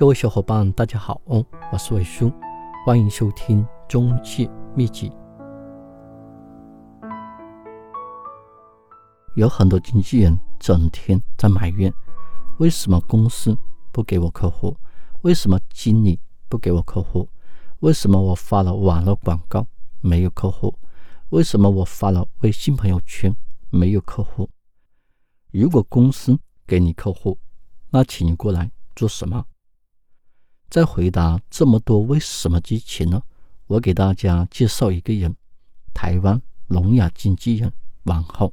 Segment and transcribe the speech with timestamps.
[0.00, 2.32] 各位小伙伴，大家好，哦我是伟叔，
[2.86, 5.12] 欢迎收听中介秘籍。
[9.34, 11.92] 有很多经纪人整天在埋怨，
[12.56, 13.54] 为什么公司
[13.92, 14.74] 不给我客户？
[15.20, 17.28] 为什么经理不给我客户？
[17.80, 19.66] 为什么我发了网络广告
[20.00, 20.74] 没有客户？
[21.28, 23.36] 为什么我发了微信朋友圈
[23.68, 24.48] 没有客户？
[25.50, 27.36] 如果公司给你客户，
[27.90, 29.44] 那请你过来做什么？
[30.70, 33.20] 在回答这么多为什么之前呢，
[33.66, 35.34] 我给大家介绍一个人，
[35.92, 37.72] 台湾聋哑经纪人
[38.04, 38.52] 王浩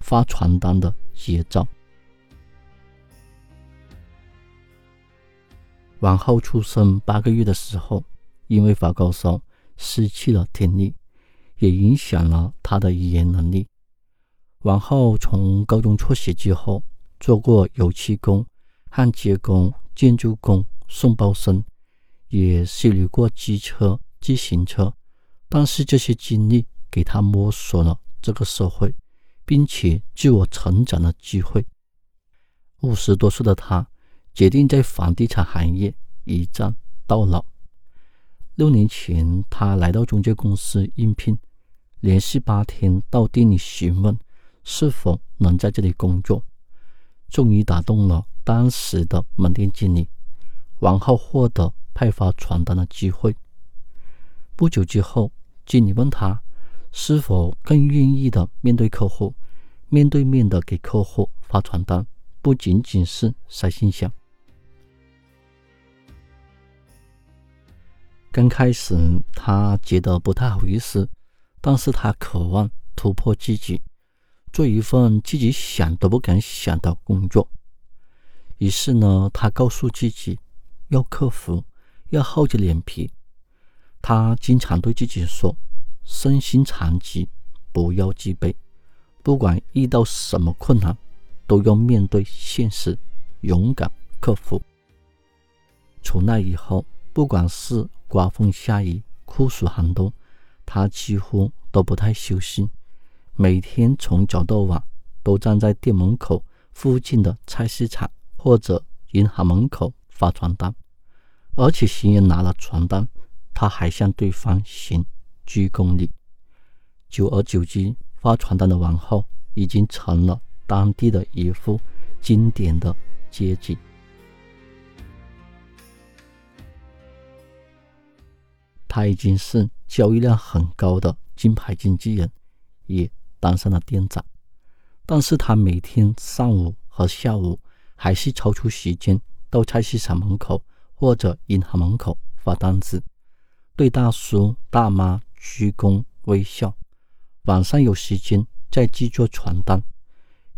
[0.00, 1.66] 发传单的绝招。
[6.00, 8.04] 王浩出生八个月的时候，
[8.48, 9.40] 因为发高烧
[9.78, 10.94] 失去了听力，
[11.56, 13.66] 也影响了他的语言能力。
[14.64, 16.82] 王浩从高中辍学之后，
[17.18, 18.44] 做过油漆工、
[18.90, 20.62] 焊接工、建筑工。
[20.88, 21.64] 送包生，
[22.28, 24.94] 也修理过机车、自行车，
[25.48, 28.94] 但是这些经历给他摸索了这个社会，
[29.44, 31.64] 并且自我成长的机会。
[32.80, 33.86] 五十多岁的他
[34.34, 36.74] 决定在房地产行业一战
[37.06, 37.44] 到老。
[38.54, 41.38] 六年前，他来到中介公司应聘，
[42.00, 44.18] 连续八天到店里询问
[44.64, 46.42] 是否能在这里工作，
[47.28, 50.08] 终于打动了当时的门店经理。
[50.80, 53.34] 王浩获得派发传单的机会。
[54.54, 55.32] 不久之后，
[55.64, 56.42] 经理问他
[56.92, 59.34] 是否更愿意的面对客户，
[59.88, 62.06] 面对面的给客户发传单，
[62.42, 64.10] 不仅仅是塞信箱。
[68.30, 68.94] 刚开始
[69.34, 71.08] 他觉得不太好意思，
[71.62, 73.80] 但是他渴望突破自己，
[74.52, 77.48] 做一份自己想都不敢想的工作。
[78.58, 80.38] 于是呢，他告诉自己。
[80.88, 81.64] 要克服，
[82.10, 83.10] 要厚着脸皮。
[84.00, 85.56] 他经常对自己说
[86.04, 87.28] ：“身心残疾，
[87.72, 88.54] 不要自卑。
[89.22, 90.96] 不管遇到什么困难，
[91.46, 92.96] 都要面对现实，
[93.40, 94.62] 勇敢克服。”
[96.02, 100.12] 从那以后，不管是刮风下雨、酷暑寒冬，
[100.64, 102.68] 他几乎都不太休息，
[103.34, 104.80] 每天从早到晚
[105.24, 109.92] 都站在店门口附近的菜市场或者银行门口。
[110.16, 110.74] 发传单，
[111.56, 113.06] 而且行人拿了传单，
[113.52, 115.04] 他还向对方行
[115.44, 116.10] 鞠躬礼。
[117.10, 121.78] 久而久之，发传单的王后已经成了当地的一副
[122.22, 122.96] 经典的
[123.30, 123.76] 街景。
[128.88, 132.30] 他已经是交易量很高的金牌经纪人，
[132.86, 134.24] 也当上了店长。
[135.04, 137.60] 但是他每天上午和下午
[137.94, 139.20] 还是抽出时间。
[139.50, 140.62] 到菜市场门口
[140.94, 143.02] 或者银行门口发单子，
[143.74, 146.76] 对大叔大妈鞠躬微笑。
[147.42, 149.82] 晚上有时间再制作传单，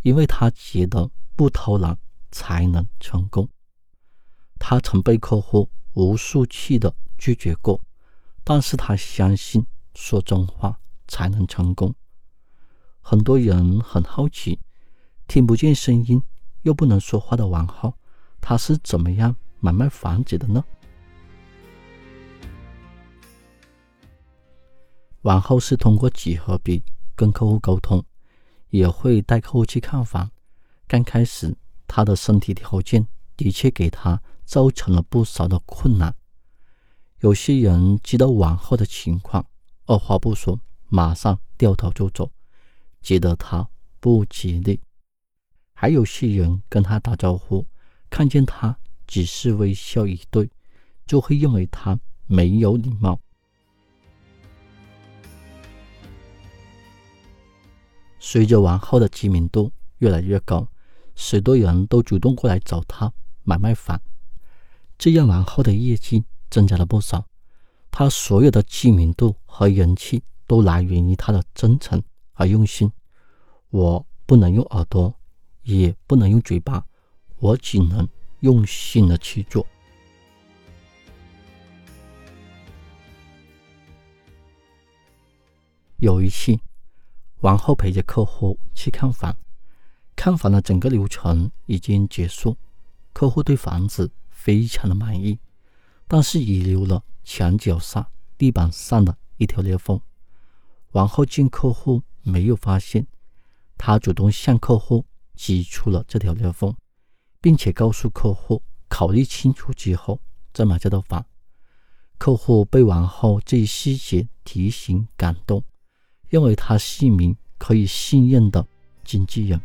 [0.03, 1.99] 因为他觉得不偷懒
[2.31, 3.49] 才能成功。
[4.59, 7.81] 他曾被客户无数次的拒绝过，
[8.43, 11.95] 但是他相信说真话才能成功。
[13.01, 14.59] 很多人很好奇，
[15.27, 16.23] 听不见声音
[16.63, 17.97] 又不能说话的王浩。
[18.41, 20.65] 他是怎么样买卖房子的呢？
[25.23, 26.83] 往后是通过几何笔
[27.15, 28.03] 跟客户沟通，
[28.71, 30.31] 也会带客户去看房。
[30.87, 31.55] 刚开始，
[31.87, 33.07] 他的身体条件
[33.37, 36.15] 的确给他造成了不少的困难。
[37.21, 39.45] 有些人知道往后的情况，
[39.87, 42.31] 二话不说，马上掉头就走，
[43.03, 43.69] 觉得他
[44.01, 44.81] 不吉利；
[45.75, 47.67] 还有些人跟他打招呼。
[48.11, 48.77] 看见他
[49.07, 50.51] 只是微笑以对，
[51.07, 53.19] 就会认为他没有礼貌。
[58.19, 60.69] 随着王浩的知名度越来越高，
[61.15, 63.13] 许多人都主动过来找他
[63.45, 64.01] 买卖房，
[64.99, 67.27] 这样王浩的业绩增加了不少。
[67.91, 72.03] 他所有的知名度和人气都来源于他的真诚
[72.33, 72.91] 和用心。
[73.71, 75.15] 我不能用耳朵，
[75.63, 76.85] 也不能用嘴巴。
[77.41, 78.09] 我只能
[78.41, 79.67] 用心的去做。
[85.99, 86.57] 有一次，
[87.41, 89.37] 王后陪着客户去看房，
[90.15, 92.57] 看房的整个流程已经结束，
[93.13, 95.39] 客户对房子非常的满意，
[96.07, 98.07] 但是遗留了墙角上、
[98.37, 100.01] 地板上的一条裂缝。
[100.93, 103.07] 王后见客户没有发现，
[103.77, 105.05] 他主动向客户
[105.35, 106.75] 指出了这条裂缝。
[107.41, 110.21] 并且告诉客户考虑清楚之后
[110.53, 111.25] 再买这套房。
[112.19, 115.63] 客户背完后这一细节提醒感动，
[116.29, 118.67] 认为他是一名可以信任的
[119.05, 119.61] 经纪人。